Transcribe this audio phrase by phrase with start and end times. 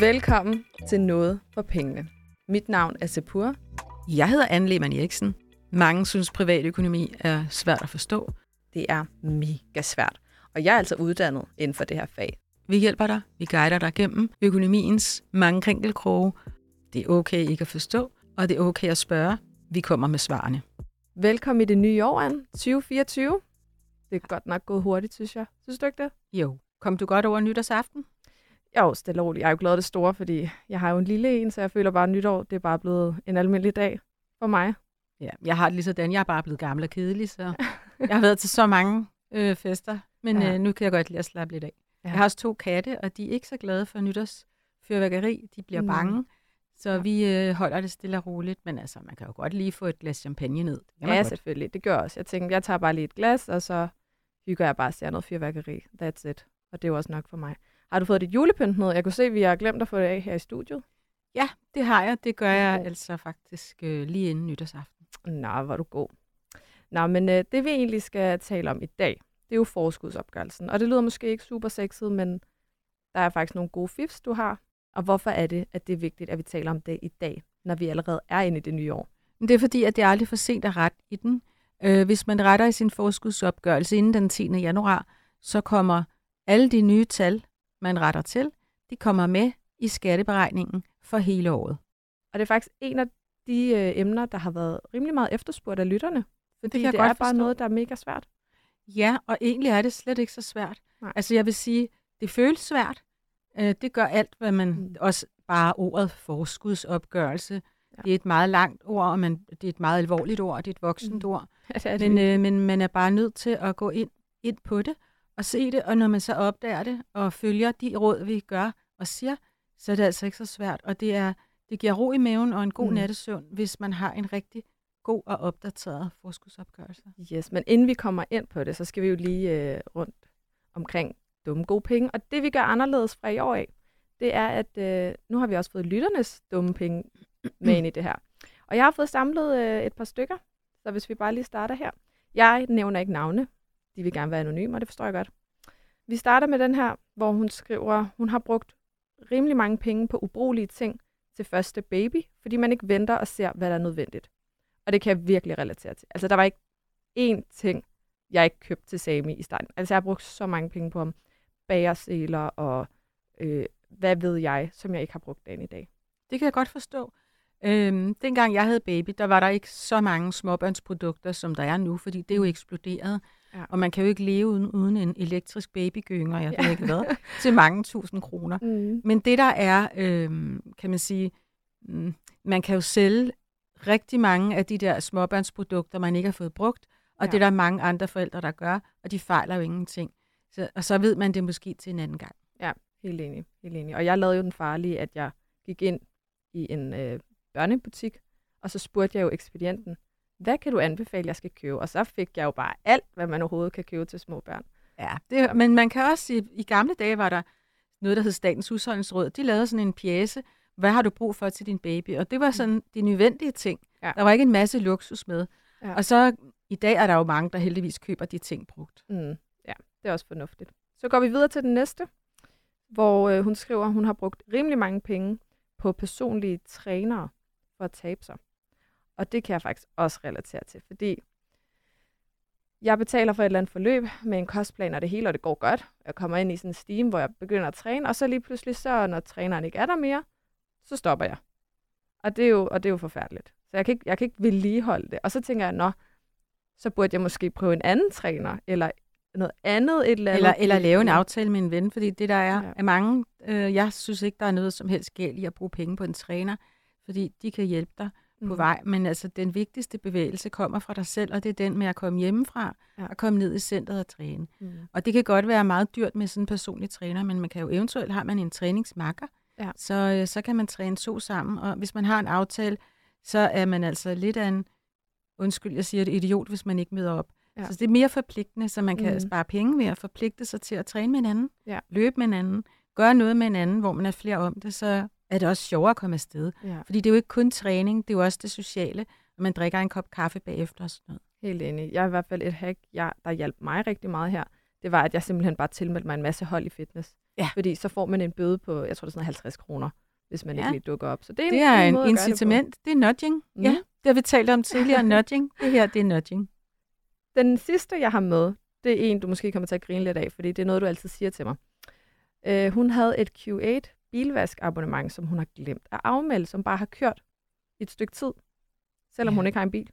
[0.00, 2.08] Velkommen til Noget for Pengene.
[2.48, 3.54] Mit navn er Sepur.
[4.08, 5.34] Jeg hedder Anne Lehmann Eriksen.
[5.72, 8.32] Mange synes, privatøkonomi er svært at forstå.
[8.74, 10.20] Det er mega svært,
[10.54, 12.38] og jeg er altså uddannet inden for det her fag.
[12.68, 16.32] Vi hjælper dig, vi guider dig gennem økonomiens mange krinkelkroge.
[16.92, 19.38] Det er okay ikke at forstå, og det er okay at spørge.
[19.70, 20.62] Vi kommer med svarene.
[21.14, 22.44] Velkommen i det nye år, Anne.
[22.52, 23.40] 2024.
[24.10, 25.46] Det er godt nok gået hurtigt, synes jeg.
[25.62, 26.12] Synes du ikke det?
[26.32, 26.58] Jo.
[26.80, 28.04] Kom du godt over nytårsaften?
[28.78, 29.40] Jo, stille og roligt.
[29.42, 31.70] Jeg er jo glad det store, fordi jeg har jo en lille en, så jeg
[31.70, 34.00] føler bare, at nytår det er bare blevet en almindelig dag
[34.38, 34.74] for mig.
[35.20, 36.12] Ja, jeg har det lige sådan.
[36.12, 37.42] Jeg er bare blevet gammel og kedelig, så
[38.00, 40.54] jeg har været til så mange øh, fester, men ja.
[40.54, 41.72] øh, nu kan jeg godt lide at slappe lidt af.
[42.04, 42.08] Ja.
[42.08, 45.48] Jeg har også to katte, og de er ikke så glade for nytårsfyrværkeri.
[45.56, 45.86] De bliver mm.
[45.86, 46.24] bange.
[46.76, 46.98] Så ja.
[46.98, 49.86] vi øh, holder det stille og roligt, men altså, man kan jo godt lige få
[49.86, 50.80] et glas champagne ned.
[51.00, 51.26] Det ja, godt.
[51.26, 51.74] selvfølgelig.
[51.74, 52.20] Det gør også.
[52.20, 53.88] Jeg tænkte, jeg tager bare lige et glas, og så
[54.46, 55.84] hygger jeg bare og ser noget fyrværkeri.
[56.02, 56.46] That's it.
[56.72, 57.56] Og det er jo også nok for mig.
[57.92, 58.92] Har du fået dit julepynt med?
[58.92, 60.82] Jeg kunne se, at vi har glemt at få det af her i studiet.
[61.34, 62.24] Ja, det har jeg.
[62.24, 65.06] Det gør jeg altså faktisk øh, lige inden nytårsaften.
[65.26, 66.08] Nå, hvor du god.
[66.90, 70.70] Nå, men øh, det vi egentlig skal tale om i dag, det er jo forskudsopgørelsen.
[70.70, 72.40] Og det lyder måske ikke super sexet, men
[73.14, 74.60] der er faktisk nogle gode fifs, du har.
[74.94, 77.42] Og hvorfor er det, at det er vigtigt, at vi taler om det i dag,
[77.64, 79.08] når vi allerede er inde i det nye år?
[79.40, 81.42] Det er fordi, at det er aldrig for sent at rette i den.
[81.84, 84.46] Øh, hvis man retter i sin forskudsopgørelse inden den 10.
[84.46, 85.06] januar,
[85.40, 86.02] så kommer
[86.46, 87.44] alle de nye tal,
[87.80, 88.50] man retter til,
[88.90, 91.76] de kommer med i skatteberegningen for hele året.
[92.32, 93.06] Og det er faktisk en af
[93.46, 96.24] de øh, emner, der har været rimelig meget efterspurgt af lytterne.
[96.60, 98.28] Fordi det, det er bare noget, der er mega svært.
[98.88, 100.78] Ja, og egentlig er det slet ikke så svært.
[101.00, 101.12] Nej.
[101.16, 101.88] Altså jeg vil sige,
[102.20, 103.02] det føles svært.
[103.58, 104.68] Øh, det gør alt, hvad man...
[104.68, 104.96] Mm.
[105.00, 107.62] Også bare ordet forskudsopgørelse.
[107.96, 108.02] Ja.
[108.02, 110.74] Det er et meget langt ord, men det er et meget alvorligt ord, det er
[110.74, 111.30] et voksent mm.
[111.30, 111.48] ord.
[111.84, 114.10] Ja, det det men, øh, men man er bare nødt til at gå ind,
[114.42, 114.94] ind på det
[115.36, 118.72] og se det, og når man så opdager det og følger de råd, vi gør
[118.98, 119.36] og siger,
[119.78, 120.80] så er det altså ikke så svært.
[120.84, 121.32] Og det, er,
[121.68, 122.94] det giver ro i maven og en god mm.
[122.94, 124.62] nattesøvn, hvis man har en rigtig
[125.02, 127.02] god og opdateret forskudsopgørelse.
[127.32, 130.14] Yes, men inden vi kommer ind på det, så skal vi jo lige øh, rundt
[130.74, 131.16] omkring
[131.46, 132.10] dumme gode penge.
[132.10, 133.72] Og det vi gør anderledes fra i år af,
[134.20, 137.04] det er, at øh, nu har vi også fået lytternes dumme penge
[137.60, 138.14] med ind i det her.
[138.66, 140.36] Og jeg har fået samlet øh, et par stykker,
[140.82, 141.90] så hvis vi bare lige starter her.
[142.34, 143.48] Jeg nævner ikke navne,
[143.96, 145.30] de vil gerne være anonyme, og det forstår jeg godt.
[146.06, 148.76] Vi starter med den her, hvor hun skriver, hun har brugt
[149.30, 151.00] rimelig mange penge på ubrugelige ting
[151.36, 154.30] til første baby, fordi man ikke venter og ser, hvad der er nødvendigt.
[154.86, 156.08] Og det kan jeg virkelig relatere til.
[156.10, 156.58] Altså, der var ikke
[157.18, 157.84] én ting,
[158.30, 159.68] jeg ikke købte til Sami i starten.
[159.76, 161.14] Altså, jeg har brugt så mange penge på ham.
[161.68, 162.86] Bagerseler og
[163.40, 165.88] øh, hvad ved jeg, som jeg ikke har brugt dagen i dag.
[166.30, 167.12] Det kan jeg godt forstå.
[167.64, 171.76] Øhm, dengang jeg havde baby, der var der ikke så mange småbørnsprodukter, som der er
[171.76, 173.20] nu, fordi det er jo eksploderet.
[173.54, 173.64] Ja.
[173.68, 176.62] Og man kan jo ikke leve uden, uden en elektrisk babygynger, jeg ja.
[176.62, 178.58] ved ikke hvad, til mange tusind kroner.
[178.62, 179.00] Mm.
[179.04, 181.30] Men det der er, øhm, kan man sige,
[181.82, 183.32] mm, man kan jo sælge
[183.86, 186.86] rigtig mange af de der småbørnsprodukter, man ikke har fået brugt,
[187.18, 187.30] og ja.
[187.30, 190.10] det er der mange andre forældre, der gør, og de fejler jo ingenting.
[190.50, 192.36] Så, og så ved man det måske til en anden gang.
[192.60, 193.44] Ja, helt enig.
[193.62, 193.96] Helt enig.
[193.96, 195.30] Og jeg lavede jo den farlige, at jeg
[195.66, 196.00] gik ind
[196.52, 197.20] i en øh,
[197.56, 198.18] børnebutik,
[198.62, 199.96] og så spurgte jeg jo ekspedienten,
[200.38, 201.78] hvad kan du anbefale, jeg skal købe?
[201.78, 204.64] Og så fik jeg jo bare alt, hvad man overhovedet kan købe til små børn.
[204.98, 207.42] Ja, det, men man kan også sige, i gamle dage var der
[208.00, 209.30] noget, der hed Statens Husholdningsråd.
[209.30, 210.42] De lavede sådan en pjæse,
[210.76, 212.16] hvad har du brug for til din baby?
[212.16, 213.80] Og det var sådan de nødvendige ting.
[214.02, 214.12] Ja.
[214.16, 215.46] Der var ikke en masse luksus med.
[215.82, 215.94] Ja.
[215.94, 216.36] Og så
[216.68, 219.04] i dag er der jo mange, der heldigvis køber de ting brugt.
[219.08, 219.36] Mm.
[219.68, 220.72] Ja, det er også fornuftigt.
[220.98, 222.08] Så går vi videre til den næste,
[222.88, 225.38] hvor øh, hun skriver, at hun har brugt rimelig mange penge
[225.78, 227.28] på personlige trænere
[227.76, 228.36] for at tabe sig.
[229.16, 231.22] Og det kan jeg faktisk også relatere til, fordi
[232.82, 235.42] jeg betaler for et eller andet forløb med en kostplan og det hele, og det
[235.42, 235.84] går godt.
[236.06, 238.40] Jeg kommer ind i sådan en steam, hvor jeg begynder at træne, og så lige
[238.40, 240.24] pludselig, så når træneren ikke er der mere,
[240.84, 241.36] så stopper jeg.
[242.18, 243.48] Og det er jo, og det er jo forfærdeligt.
[243.48, 245.18] Så jeg kan, ikke, jeg kan ikke vedligeholde det.
[245.22, 245.90] Og så tænker jeg, nå,
[246.78, 248.90] så burde jeg måske prøve en anden træner, eller
[249.34, 250.38] noget andet, et eller andet.
[250.38, 252.72] Eller, eller lave en aftale med en ven, fordi det der er, ja.
[252.76, 255.70] er mange, øh, jeg synes ikke, der er noget som helst galt i at bruge
[255.70, 256.56] penge på en træner,
[257.06, 258.10] fordi de kan hjælpe dig
[258.40, 258.48] mm.
[258.48, 258.80] på vej.
[258.84, 261.96] Men altså, den vigtigste bevægelse kommer fra dig selv, og det er den med at
[261.96, 263.06] komme hjemmefra ja.
[263.06, 264.46] og komme ned i centret og træne.
[264.60, 264.72] Mm.
[264.92, 267.62] Og det kan godt være meget dyrt med sådan en personlig træner, men man kan
[267.62, 269.26] jo eventuelt, har man en træningsmakker,
[269.58, 269.70] ja.
[269.76, 271.58] så, øh, så kan man træne to sammen.
[271.58, 272.76] Og hvis man har en aftale,
[273.24, 274.64] så er man altså lidt af en,
[275.38, 277.28] undskyld, jeg siger det, idiot, hvis man ikke møder op.
[277.56, 277.64] Ja.
[277.66, 279.20] Så det er mere forpligtende, så man kan mm.
[279.20, 281.78] spare penge ved at forpligte sig til at træne med hinanden, ja.
[281.88, 282.64] løbe med hinanden,
[282.94, 285.90] gøre noget med hinanden, hvor man er flere om det, så er det også sjovere
[285.90, 286.52] at komme afsted.
[286.64, 286.78] Ja.
[286.86, 289.06] Fordi det er jo ikke kun træning, det er jo også det sociale,
[289.36, 291.22] og man drikker en kop kaffe bagefter og sådan noget.
[291.42, 291.92] Helt enig.
[291.92, 294.44] Jeg er i hvert fald et hack, jeg, der hjalp mig rigtig meget her.
[294.82, 297.14] Det var, at jeg simpelthen bare tilmeldte mig en masse hold i fitness.
[297.38, 297.50] Ja.
[297.54, 299.90] Fordi så får man en bøde på, jeg tror det er sådan 50 kroner,
[300.28, 300.62] hvis man ja.
[300.62, 301.24] ikke lige dukker op.
[301.24, 302.66] Så det er en, det er en, en incitament.
[302.66, 303.42] Det, det er nudging.
[303.56, 303.62] Mm.
[303.62, 305.02] Ja, det har vi talt om tidligere.
[305.14, 305.50] nudging.
[305.60, 306.50] Det her, det er nudging.
[307.36, 308.52] Den sidste, jeg har med,
[308.84, 310.82] det er en, du måske kommer til at grine lidt af, fordi det er noget,
[310.82, 311.56] du altid siger til mig.
[312.48, 316.86] Uh, hun havde et Q8 bilvaskabonnement, som hun har glemt at afmelde, som bare har
[316.86, 317.22] kørt
[317.80, 318.32] et stykke tid,
[319.16, 319.36] selvom ja.
[319.36, 319.90] hun ikke har en bil.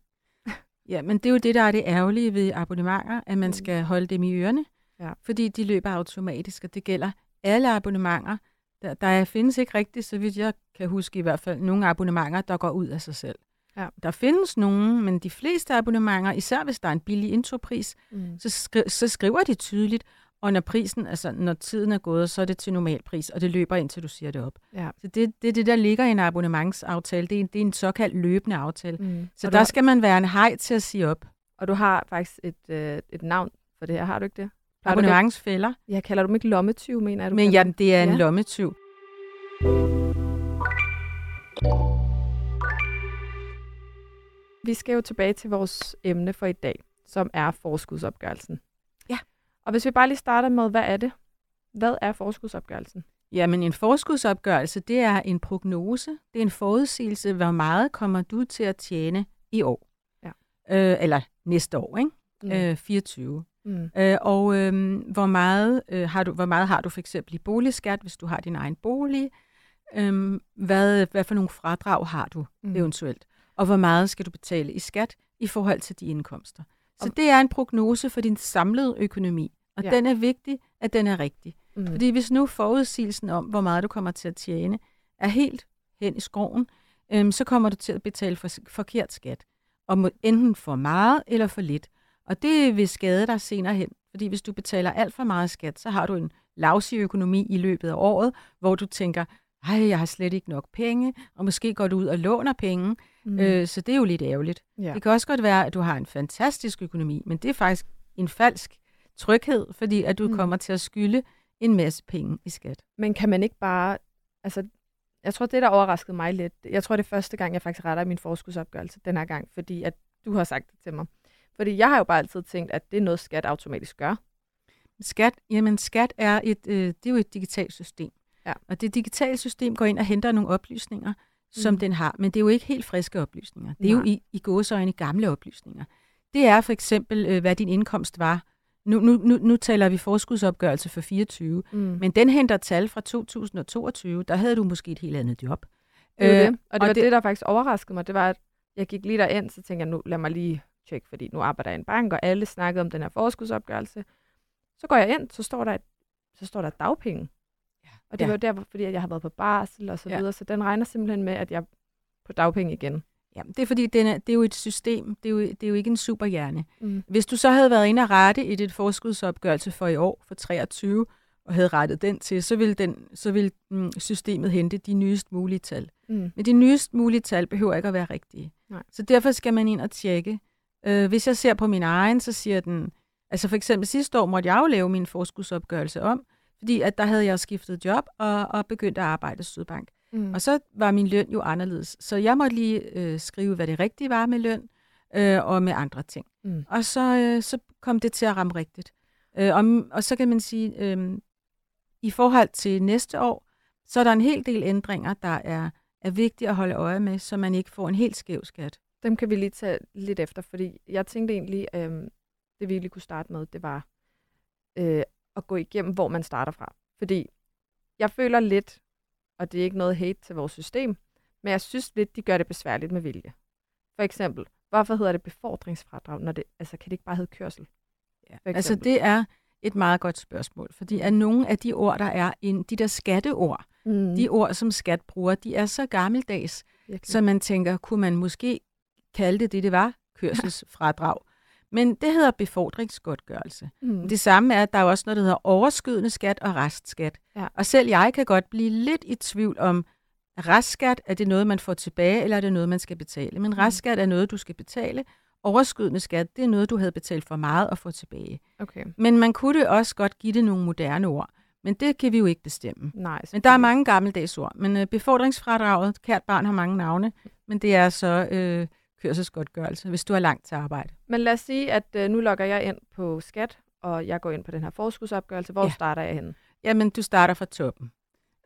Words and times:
Ja, 0.90 1.02
men 1.02 1.18
det 1.18 1.26
er 1.26 1.32
jo 1.32 1.38
det, 1.38 1.56
der 1.56 1.62
er 1.62 1.72
det 1.72 1.84
ærgerlige 1.86 2.34
ved 2.34 2.52
abonnementer, 2.56 3.22
at 3.28 3.38
man 3.38 3.50
mm. 3.50 3.54
skal 3.54 3.84
holde 3.84 4.08
dem 4.08 4.24
i 4.24 4.34
ørerne, 4.34 4.66
ja. 5.00 5.14
fordi 5.22 5.48
de 5.48 5.64
løber 5.64 5.90
automatisk, 5.90 6.64
og 6.64 6.74
det 6.74 6.84
gælder 6.84 7.12
alle 7.44 7.72
abonnementer. 7.72 8.38
Der, 8.82 8.94
der 8.94 9.26
findes 9.26 9.58
ikke 9.58 9.78
rigtigt, 9.78 10.06
så 10.06 10.18
vidt 10.18 10.38
jeg 10.38 10.54
kan 10.76 10.90
huske 10.90 11.20
i 11.20 11.22
hvert 11.22 11.40
fald, 11.40 11.60
nogle 11.60 11.88
abonnementer, 11.88 12.42
der 12.42 12.58
går 12.58 12.70
ud 12.70 12.88
af 12.88 13.02
sig 13.02 13.16
selv. 13.16 13.40
Ja. 13.78 13.88
Der 14.04 14.12
findes 14.12 14.58
nogle, 14.58 15.02
men 15.02 15.20
de 15.20 15.30
fleste 15.30 15.74
abonnementer, 15.74 16.32
især 16.32 16.64
hvis 16.64 16.80
der 16.80 16.90
er 16.90 16.94
en 16.94 17.00
billig 17.00 17.32
intropris, 17.32 17.96
mm. 18.12 18.40
så, 18.40 18.50
skri- 18.50 18.90
så 18.90 19.08
skriver 19.08 19.40
de 19.40 19.54
tydeligt, 19.54 20.04
og 20.44 20.54
når 20.54 20.60
prisen, 20.60 21.08
altså 21.08 21.32
når 21.32 21.54
tiden 21.54 21.92
er 21.92 21.98
gået, 21.98 22.30
så 22.30 22.42
er 22.42 22.46
det 22.46 22.58
til 22.58 22.74
normalpris, 22.74 23.30
og 23.30 23.42
det 23.42 23.52
løber 23.52 23.76
indtil 23.76 24.04
du 24.04 24.08
siger 24.08 24.32
det 24.32 24.46
op. 24.46 24.54
Ja. 24.74 24.90
Så 25.02 25.08
det, 25.08 25.42
det 25.42 25.56
det, 25.56 25.66
der 25.66 25.76
ligger 25.76 26.06
i 26.06 26.12
en 26.12 26.20
abonnementsaftale. 26.20 27.28
Det 27.28 27.40
er 27.40 27.48
det 27.48 27.62
er 27.62 27.66
en 27.66 27.74
såkaldt 27.74 28.16
løbende 28.16 28.56
aftale. 28.56 28.98
Mm. 28.98 29.30
Så 29.36 29.48
og 29.48 29.54
der 29.54 29.58
har... 29.58 29.66
skal 29.66 29.84
man 29.84 30.02
være 30.02 30.18
en 30.18 30.26
hej 30.26 30.56
til 30.56 30.74
at 30.74 30.84
sige 30.84 31.08
op. 31.08 31.26
Og 31.58 31.68
du 31.68 31.74
har 31.74 32.06
faktisk 32.10 32.40
et, 32.44 32.56
øh, 32.70 33.00
et 33.10 33.24
navn 33.24 33.50
for 33.80 33.86
det 33.86 33.96
her, 33.96 34.06
har 34.06 34.20
du 34.20 34.24
ikke 34.24 34.42
det? 34.42 34.50
Abonnementsfælder. 34.86 35.74
Ja, 35.88 36.00
kalder 36.00 36.24
du 36.24 36.28
dem 36.28 36.36
ikke 36.36 36.48
lommetyv, 36.48 37.02
mener 37.02 37.24
jeg? 37.24 37.32
Du 37.32 37.36
Men 37.36 37.52
ja, 37.52 37.64
det 37.78 37.96
er 37.96 38.04
en 38.04 38.10
ja. 38.10 38.16
lommetyv. 38.16 38.76
Vi 44.66 44.74
skal 44.74 44.94
jo 44.94 45.02
tilbage 45.02 45.34
til 45.34 45.50
vores 45.50 45.96
emne 46.04 46.34
for 46.34 46.46
i 46.46 46.54
dag, 46.54 46.84
som 47.08 47.30
er 47.34 47.52
forskudsopgørelsen. 47.52 48.60
Og 49.66 49.72
hvis 49.72 49.86
vi 49.86 49.92
bare 49.92 50.08
lige 50.08 50.18
starter 50.18 50.50
med, 50.50 50.70
hvad 50.70 50.84
er 50.86 50.98
det? 50.98 51.12
Hvad 51.74 51.96
er 52.02 52.12
forskudsopgørelsen? 52.12 53.04
Jamen 53.32 53.64
en 53.64 53.74
forskudsopgørelse, 53.74 54.80
det 54.80 55.00
er 55.00 55.22
en 55.22 55.40
prognose, 55.40 56.12
det 56.34 56.40
er 56.40 56.44
en 56.44 56.50
forudsigelse, 56.50 57.34
hvor 57.34 57.52
meget 57.52 57.92
kommer 57.92 58.22
du 58.22 58.44
til 58.44 58.64
at 58.64 58.78
tjene 58.78 59.26
i 59.52 59.62
år. 59.62 59.88
Ja. 60.24 60.32
Øh, 60.70 60.98
eller 61.04 61.22
næste 61.46 61.78
år, 61.78 61.98
ikke? 61.98 62.12
Mm. 62.44 62.52
Øh, 62.52 62.76
24. 62.76 63.44
Mm. 63.66 63.90
Øh, 63.98 64.18
og 64.22 64.56
øh, 64.56 65.00
hvor, 65.12 65.26
meget, 65.26 65.82
øh, 65.90 66.10
har 66.10 66.24
du, 66.24 66.32
hvor 66.32 66.46
meget 66.46 66.68
har 66.68 66.82
du 66.82 66.90
for 66.90 67.00
eksempel 67.00 67.36
i 67.36 67.40
boligskat, 67.40 68.02
hvis 68.02 68.18
du 68.18 68.26
har 68.26 68.38
din 68.38 68.56
egen 68.56 68.76
bolig? 68.76 69.32
Øh, 69.96 70.40
hvad, 70.56 71.08
hvad 71.12 71.24
for 71.24 71.36
nogle 71.36 71.50
fradrag 71.50 72.08
har 72.08 72.26
du 72.26 72.46
mm. 72.64 72.76
eventuelt? 72.76 73.26
Og 73.56 73.66
hvor 73.66 73.78
meget 73.78 74.10
skal 74.10 74.26
du 74.26 74.32
betale 74.32 74.74
i 74.74 74.80
skat 74.80 75.16
i 75.40 75.48
forhold 75.48 75.82
til 75.82 76.00
de 76.00 76.06
indkomster? 76.06 76.64
Så 77.04 77.10
det 77.18 77.30
er 77.30 77.40
en 77.40 77.50
prognose 77.50 78.10
for 78.10 78.22
din 78.22 78.38
samlede 78.38 78.96
økonomi. 78.98 79.52
Og 79.78 79.84
ja. 79.84 79.90
den 79.90 80.06
er 80.06 80.14
vigtig, 80.14 80.60
at 80.82 80.94
den 80.94 81.08
er 81.08 81.20
rigtig. 81.20 81.56
Mm. 81.76 81.88
Fordi 81.88 82.10
hvis 82.10 82.32
nu 82.32 82.46
forudsigelsen 82.46 83.30
om, 83.30 83.46
hvor 83.46 83.62
meget 83.62 83.84
du 83.84 83.88
kommer 83.88 84.12
til 84.12 84.28
at 84.28 84.36
tjene, 84.36 84.80
er 85.20 85.28
helt 85.28 85.68
hen 86.02 86.16
i 86.16 86.20
skoven, 86.20 86.68
øhm, 87.14 87.32
så 87.32 87.44
kommer 87.44 87.70
du 87.70 87.76
til 87.76 87.94
at 87.94 88.04
betale 88.04 88.36
for, 88.36 88.48
forkert 88.68 89.14
skat. 89.14 89.46
Og 89.88 89.98
må 89.98 90.10
enten 90.24 90.56
for 90.56 90.76
meget 90.76 91.24
eller 91.28 91.48
for 91.48 91.62
lidt. 91.62 91.88
Og 92.28 92.42
det 92.42 92.78
vil 92.78 92.88
skade 92.88 93.28
dig 93.28 93.42
senere 93.42 93.74
hen. 93.74 93.90
Fordi 94.12 94.28
hvis 94.28 94.42
du 94.42 94.54
betaler 94.54 94.92
alt 94.92 95.14
for 95.14 95.24
meget 95.24 95.50
skat, 95.50 95.80
så 95.80 95.90
har 95.90 96.06
du 96.06 96.16
en 96.16 96.32
lavsig 96.56 96.98
økonomi 96.98 97.46
i 97.50 97.58
løbet 97.58 97.90
af 97.90 97.94
året, 97.94 98.34
hvor 98.60 98.76
du 98.76 98.86
tænker, 98.86 99.26
ej, 99.68 99.88
jeg 99.88 100.00
har 100.00 100.06
slet 100.06 100.34
ikke 100.34 100.50
nok 100.50 100.70
penge, 100.74 101.14
og 101.36 101.46
måske 101.46 101.74
går 101.74 101.88
du 101.88 101.98
ud 101.98 102.06
og 102.06 102.20
låner 102.20 102.54
penge, 102.54 102.96
mm. 103.26 103.40
øh, 103.40 103.68
så 103.68 103.82
det 103.82 103.94
er 103.94 103.98
jo 103.98 104.04
lidt 104.04 104.22
ærgerligt. 104.22 104.64
Ja. 104.78 104.94
Det 104.94 105.02
kan 105.02 105.12
også 105.12 105.28
godt 105.28 105.44
være, 105.44 105.66
at 105.66 105.74
du 105.74 105.80
har 105.80 105.98
en 105.98 106.06
fantastisk 106.06 106.82
økonomi, 106.82 107.22
men 107.26 107.38
det 107.38 107.50
er 107.50 107.54
faktisk 107.54 107.86
en 108.16 108.28
falsk 108.28 108.78
tryghed, 109.18 109.68
fordi 109.72 110.04
at 110.04 110.18
du 110.18 110.28
mm. 110.28 110.36
kommer 110.36 110.58
til 110.58 110.74
at 110.74 110.82
skylde 110.82 111.24
en 111.60 111.76
masse 111.76 112.04
penge 112.04 112.38
i 112.46 112.50
skat. 112.50 112.82
Men 112.98 113.14
kan 113.14 113.30
man 113.30 113.44
ikke 113.44 113.56
bare, 113.60 113.98
altså, 114.44 114.68
jeg 115.24 115.34
tror, 115.34 115.46
det 115.46 115.62
der 115.62 115.68
overraskede 115.68 116.16
mig 116.16 116.34
lidt, 116.34 116.54
jeg 116.66 116.84
tror, 116.84 116.96
det 116.96 117.04
er 117.04 117.08
første 117.08 117.38
gang, 117.38 117.54
jeg 117.54 117.62
faktisk 117.62 117.86
retter 117.86 118.06
min 118.06 118.18
forskudsopgørelse 118.18 119.00
den 119.06 119.18
her 119.18 119.26
gang, 119.26 119.48
fordi 119.54 119.84
at 119.84 119.94
du 120.26 120.34
har 120.34 120.44
sagt 120.44 120.72
det 120.72 120.80
til 120.84 120.94
mig. 120.94 121.06
Fordi 121.56 121.78
jeg 121.78 121.90
har 121.90 121.98
jo 121.98 122.04
bare 122.04 122.18
altid 122.18 122.42
tænkt, 122.42 122.72
at 122.72 122.92
det 122.92 122.98
er 122.98 123.02
noget, 123.02 123.20
skat 123.20 123.46
automatisk 123.46 123.98
gør. 123.98 124.16
Skat, 125.02 125.34
jamen 125.50 125.78
skat 125.78 126.14
er 126.18 126.42
et, 126.44 126.68
øh, 126.68 126.88
det 126.88 127.06
er 127.06 127.10
jo 127.10 127.16
et 127.16 127.34
digitalt 127.34 127.74
system. 127.74 128.12
Ja. 128.46 128.54
Og 128.68 128.82
det 128.82 128.96
digitale 128.96 129.38
system 129.38 129.76
går 129.76 129.86
ind 129.86 130.00
og 130.00 130.06
henter 130.06 130.32
nogle 130.32 130.50
oplysninger, 130.50 131.14
som 131.52 131.74
mm. 131.74 131.80
den 131.80 131.94
har. 131.94 132.16
Men 132.20 132.32
det 132.32 132.40
er 132.40 132.42
jo 132.42 132.48
ikke 132.48 132.66
helt 132.66 132.86
friske 132.86 133.22
oplysninger. 133.22 133.74
Det 133.74 133.92
er 133.92 133.96
Nej. 133.96 134.06
jo 134.06 134.12
i, 134.12 134.24
i 134.32 134.40
gåsøjne 134.40 134.92
gamle 134.92 135.30
oplysninger. 135.30 135.84
Det 136.34 136.46
er 136.46 136.62
for 136.62 136.74
eksempel, 136.74 137.26
øh, 137.26 137.42
hvad 137.42 137.56
din 137.56 137.70
indkomst 137.70 138.20
var. 138.20 138.44
Nu, 138.86 139.00
nu, 139.00 139.18
nu, 139.18 139.38
nu 139.38 139.58
taler 139.58 139.90
vi 139.90 139.98
forskudsopgørelse 139.98 140.90
for 140.90 141.02
24, 141.02 141.64
mm. 141.72 141.80
men 141.80 142.12
den 142.12 142.30
henter 142.30 142.58
tal 142.58 142.88
fra 142.88 143.02
2022. 143.02 144.24
Der 144.24 144.36
havde 144.36 144.56
du 144.56 144.64
måske 144.64 144.92
et 144.92 145.00
helt 145.00 145.16
andet 145.16 145.44
job. 145.44 145.66
Det 146.20 146.26
øh, 146.26 146.32
det. 146.32 146.48
Og 146.48 146.54
det 146.54 146.60
og 146.70 146.80
var 146.80 146.94
det, 146.94 147.04
det, 147.04 147.12
der 147.12 147.22
faktisk 147.22 147.44
overraskede 147.46 147.94
mig. 147.94 148.08
Det 148.08 148.16
var, 148.16 148.30
at 148.30 148.38
jeg 148.76 148.88
gik 148.88 149.06
lige 149.06 149.18
derind, 149.18 149.50
så 149.50 149.62
tænkte 149.62 149.84
jeg, 149.84 149.86
nu 149.86 150.02
lad 150.06 150.18
mig 150.18 150.32
lige 150.32 150.64
tjekke, 150.90 151.10
fordi 151.10 151.30
nu 151.34 151.42
arbejder 151.42 151.72
jeg 151.72 151.78
i 151.78 151.80
en 151.80 151.86
bank, 151.86 152.14
og 152.14 152.20
alle 152.24 152.46
snakkede 152.46 152.82
om 152.82 152.90
den 152.90 153.02
her 153.02 153.10
forskudsopgørelse. 153.10 154.06
Så 154.78 154.88
går 154.88 154.96
jeg 154.96 155.10
ind, 155.10 155.30
så 155.32 155.44
står 155.44 155.64
der, 155.64 155.78
så 156.36 156.46
står 156.46 156.62
der 156.62 156.70
dagpenge. 156.70 157.30
Og 158.14 158.20
det 158.20 158.26
ja. 158.26 158.32
var 158.32 158.38
der, 158.38 158.54
fordi 158.70 158.84
jeg 158.84 159.02
har 159.02 159.08
været 159.08 159.22
på 159.22 159.30
barsel 159.30 159.90
og 159.90 160.00
så 160.00 160.10
ja. 160.10 160.18
videre, 160.18 160.34
så 160.34 160.44
den 160.44 160.64
regner 160.64 160.86
simpelthen 160.86 161.24
med, 161.24 161.34
at 161.34 161.52
jeg 161.52 161.58
er 161.58 161.66
på 162.26 162.34
dagpenge 162.34 162.74
igen. 162.74 163.04
Ja, 163.36 163.42
det 163.48 163.60
er 163.60 163.66
fordi, 163.66 163.88
den 163.88 164.08
er, 164.08 164.18
det 164.18 164.30
er 164.30 164.34
jo 164.34 164.44
et 164.44 164.56
system, 164.56 165.16
det 165.16 165.30
er 165.30 165.34
jo, 165.34 165.40
det 165.40 165.64
er 165.64 165.68
jo 165.68 165.74
ikke 165.74 165.90
en 165.90 165.98
superhjerne. 165.98 166.66
Mm. 166.82 167.04
Hvis 167.08 167.26
du 167.26 167.38
så 167.38 167.50
havde 167.50 167.70
været 167.70 167.88
inde 167.88 168.02
og 168.02 168.10
rette 168.10 168.46
i 168.46 168.56
dit 168.56 168.72
forskudsopgørelse 168.72 169.72
for 169.72 169.88
i 169.88 169.96
år, 169.96 170.24
for 170.28 170.36
23, 170.36 171.06
og 171.46 171.54
havde 171.54 171.68
rettet 171.68 172.02
den 172.02 172.20
til, 172.20 172.44
så 172.44 172.56
ville, 172.56 172.74
den, 172.74 173.08
så 173.14 173.32
ville 173.32 173.52
mm, 173.70 173.92
systemet 173.98 174.52
hente 174.52 174.78
de 174.78 174.94
nyest 174.94 175.32
mulige 175.32 175.60
tal. 175.60 175.90
Mm. 176.10 176.32
Men 176.36 176.46
de 176.46 176.54
nyest 176.54 176.94
mulige 176.94 177.22
tal 177.22 177.48
behøver 177.48 177.74
ikke 177.74 177.88
at 177.88 177.94
være 177.94 178.06
rigtige. 178.06 178.52
Nej. 178.70 178.84
Så 178.92 179.02
derfor 179.02 179.32
skal 179.32 179.54
man 179.54 179.68
ind 179.68 179.82
og 179.82 179.92
tjekke. 179.92 180.40
Øh, 180.86 181.08
hvis 181.08 181.28
jeg 181.28 181.38
ser 181.38 181.54
på 181.54 181.68
min 181.68 181.84
egen, 181.84 182.20
så 182.20 182.32
siger 182.32 182.60
den, 182.60 182.92
altså 183.32 183.48
for 183.48 183.56
eksempel 183.56 183.88
sidste 183.88 184.20
år 184.20 184.26
måtte 184.26 184.48
jeg 184.48 184.60
jo 184.60 184.68
lave 184.68 184.90
min 184.90 185.06
forskudsopgørelse 185.06 186.02
om, 186.02 186.26
fordi 186.64 186.82
at 186.82 186.98
der 186.98 187.06
havde 187.06 187.26
jeg 187.26 187.40
skiftet 187.40 187.86
job 187.86 188.06
og, 188.18 188.48
og 188.48 188.68
begyndt 188.68 188.98
at 188.98 189.04
arbejde 189.04 189.40
i 189.40 189.44
Sydbank. 189.44 189.90
Mm. 190.14 190.34
Og 190.34 190.42
så 190.42 190.60
var 190.76 190.92
min 190.92 191.08
løn 191.08 191.32
jo 191.32 191.42
anderledes. 191.42 191.98
Så 192.00 192.16
jeg 192.16 192.38
måtte 192.38 192.56
lige 192.56 192.98
øh, 192.98 193.20
skrive, 193.20 193.56
hvad 193.56 193.68
det 193.68 193.80
rigtige 193.80 194.10
var 194.10 194.26
med 194.26 194.40
løn 194.40 194.70
øh, 195.16 195.46
og 195.46 195.64
med 195.64 195.74
andre 195.76 196.04
ting. 196.04 196.26
Mm. 196.44 196.66
Og 196.68 196.86
så, 196.86 197.18
øh, 197.18 197.44
så 197.44 197.58
kom 197.82 198.00
det 198.00 198.12
til 198.12 198.26
at 198.26 198.38
ramme 198.38 198.56
rigtigt. 198.56 198.94
Øh, 199.38 199.56
og, 199.56 199.84
og 199.92 200.04
så 200.04 200.16
kan 200.16 200.30
man 200.30 200.40
sige, 200.40 200.84
øh, 200.84 201.18
i 202.02 202.12
forhold 202.12 202.50
til 202.54 202.84
næste 202.84 203.22
år, 203.22 203.48
så 203.86 204.00
er 204.00 204.04
der 204.04 204.12
en 204.12 204.22
hel 204.22 204.46
del 204.46 204.64
ændringer, 204.64 205.14
der 205.14 205.40
er, 205.44 205.70
er 206.02 206.12
vigtige 206.12 206.50
at 206.50 206.56
holde 206.56 206.76
øje 206.76 207.00
med, 207.00 207.20
så 207.20 207.38
man 207.38 207.56
ikke 207.56 207.70
får 207.70 207.90
en 207.90 207.96
helt 207.96 208.16
skæv 208.16 208.46
skat. 208.46 208.80
Dem 209.04 209.16
kan 209.16 209.30
vi 209.30 209.36
lige 209.36 209.50
tage 209.50 209.80
lidt 209.94 210.20
efter, 210.20 210.42
fordi 210.42 210.78
jeg 210.88 211.08
tænkte 211.08 211.34
egentlig, 211.34 211.68
øh, 211.76 211.92
det 212.60 212.70
vi 212.70 212.80
lige 212.80 212.90
kunne 212.90 213.02
starte 213.02 213.34
med, 213.34 213.46
det 213.46 213.64
var, 213.64 213.88
øh, 214.78 215.04
at 215.36 215.48
gå 215.48 215.56
igennem, 215.56 215.94
hvor 215.94 216.08
man 216.08 216.24
starter 216.24 216.52
fra. 216.52 216.76
Fordi 216.98 217.30
jeg 218.00 218.12
føler 218.12 218.40
lidt, 218.40 218.80
og 219.40 219.52
det 219.52 219.60
er 219.60 219.64
ikke 219.64 219.78
noget 219.78 219.98
hate 219.98 220.20
til 220.22 220.36
vores 220.36 220.52
system, 220.52 220.98
men 221.44 221.52
jeg 221.52 221.62
synes 221.62 221.92
lidt, 221.96 222.16
de 222.16 222.22
gør 222.22 222.38
det 222.38 222.48
besværligt 222.48 222.92
med 222.92 223.02
vilje. 223.02 223.34
For 223.96 224.04
eksempel, 224.04 224.46
hvorfor 224.70 224.96
hedder 224.96 225.12
det 225.12 225.24
befordringsfradrag, 225.24 226.22
når 226.22 226.32
det, 226.32 226.44
altså 226.60 226.78
kan 226.78 226.86
det 226.86 226.92
ikke 226.92 227.04
bare 227.04 227.16
hedde 227.16 227.36
kørsel? 227.36 227.68
Ja. 228.30 228.38
Altså 228.46 228.76
det 228.76 229.02
er 229.02 229.26
et 229.62 229.76
meget 229.76 230.02
godt 230.02 230.18
spørgsmål, 230.18 230.68
fordi 230.72 231.00
at 231.00 231.14
nogle 231.14 231.48
af 231.48 231.58
de 231.58 231.74
ord, 231.74 232.00
der 232.00 232.06
er 232.06 232.34
in, 232.42 232.64
de 232.64 232.76
der 232.76 232.88
skatteord, 232.88 233.66
mm. 233.86 234.16
de 234.16 234.30
ord, 234.30 234.54
som 234.54 234.72
skat 234.72 235.02
bruger, 235.02 235.36
de 235.36 235.56
er 235.56 235.66
så 235.66 235.86
gammeldags, 235.86 236.64
Virkelig. 236.88 237.12
så 237.12 237.22
man 237.22 237.40
tænker, 237.40 237.78
kunne 237.78 238.02
man 238.02 238.16
måske 238.16 238.60
kalde 239.14 239.40
det 239.40 239.52
det, 239.52 239.64
det 239.64 239.72
var, 239.72 239.94
kørselsfradrag. 240.20 241.18
Men 241.74 241.96
det 241.96 242.14
hedder 242.14 242.32
befordringsgodtgørelse. 242.32 243.70
Mm. 243.82 244.08
Det 244.08 244.20
samme 244.20 244.54
er, 244.54 244.64
at 244.64 244.74
der 244.74 244.80
er 244.80 244.84
også 244.84 245.04
noget, 245.06 245.18
der 245.18 245.24
hedder 245.24 245.38
overskydende 245.44 246.10
skat 246.10 246.40
og 246.40 246.56
restskat. 246.56 247.18
Ja. 247.36 247.48
Og 247.58 247.66
selv 247.66 247.90
jeg 247.90 248.12
kan 248.14 248.26
godt 248.26 248.50
blive 248.50 248.70
lidt 248.70 249.04
i 249.08 249.16
tvivl 249.16 249.60
om, 249.60 249.86
restskat, 250.38 251.02
er 251.06 251.14
det 251.14 251.28
noget, 251.28 251.48
man 251.48 251.60
får 251.60 251.74
tilbage, 251.74 252.24
eller 252.24 252.38
er 252.38 252.42
det 252.42 252.54
noget, 252.54 252.70
man 252.70 252.80
skal 252.80 252.98
betale? 252.98 253.40
Men 253.40 253.52
mm. 253.52 253.58
restskat 253.58 254.00
er 254.00 254.06
noget, 254.06 254.32
du 254.32 254.38
skal 254.38 254.56
betale. 254.56 255.04
Overskydende 255.44 256.00
skat, 256.00 256.36
det 256.36 256.44
er 256.44 256.48
noget, 256.48 256.70
du 256.70 256.78
havde 256.78 256.92
betalt 256.92 257.28
for 257.28 257.36
meget 257.36 257.70
og 257.70 257.78
få 257.78 257.92
tilbage. 257.92 258.40
Okay. 258.60 258.86
Men 258.98 259.18
man 259.18 259.34
kunne 259.34 259.70
også 259.70 259.96
godt 259.96 260.20
give 260.20 260.34
det 260.34 260.44
nogle 260.44 260.66
moderne 260.66 261.08
ord. 261.08 261.30
Men 261.64 261.74
det 261.74 261.98
kan 261.98 262.12
vi 262.12 262.18
jo 262.18 262.26
ikke 262.26 262.44
bestemme. 262.44 262.92
Nej, 262.96 263.22
men 263.32 263.42
der 263.42 263.50
er 263.50 263.58
mange 263.58 263.86
gammeldags 263.86 264.38
ord. 264.38 264.52
Men 264.56 264.78
uh, 264.78 264.84
befordringsfradraget, 264.84 266.02
kært 266.02 266.24
barn 266.24 266.46
har 266.46 266.54
mange 266.54 266.78
navne, 266.78 267.12
men 267.48 267.60
det 267.60 267.76
er 267.76 267.90
så... 267.90 268.28
Uh, 268.32 268.68
kørselsgodtgørelse, 269.04 269.90
hvis 269.90 270.06
du 270.06 270.14
har 270.14 270.20
langt 270.20 270.46
til 270.46 270.56
arbejde. 270.56 270.90
Men 271.08 271.22
lad 271.22 271.34
os 271.34 271.40
sige, 271.40 271.72
at 271.72 271.84
øh, 271.96 272.10
nu 272.10 272.20
logger 272.20 272.46
jeg 272.46 272.64
ind 272.64 272.78
på 272.96 273.20
skat, 273.20 273.60
og 273.82 274.08
jeg 274.08 274.22
går 274.22 274.32
ind 274.32 274.44
på 274.44 274.52
den 274.52 274.64
her 274.64 274.70
forskudsopgørelse. 274.70 275.54
Hvor 275.54 275.64
ja. 275.64 275.70
starter 275.70 276.02
jeg 276.02 276.14
henne? 276.14 276.34
Jamen, 276.64 276.90
du 276.90 277.02
starter 277.02 277.34
fra 277.34 277.46
toppen. 277.46 277.92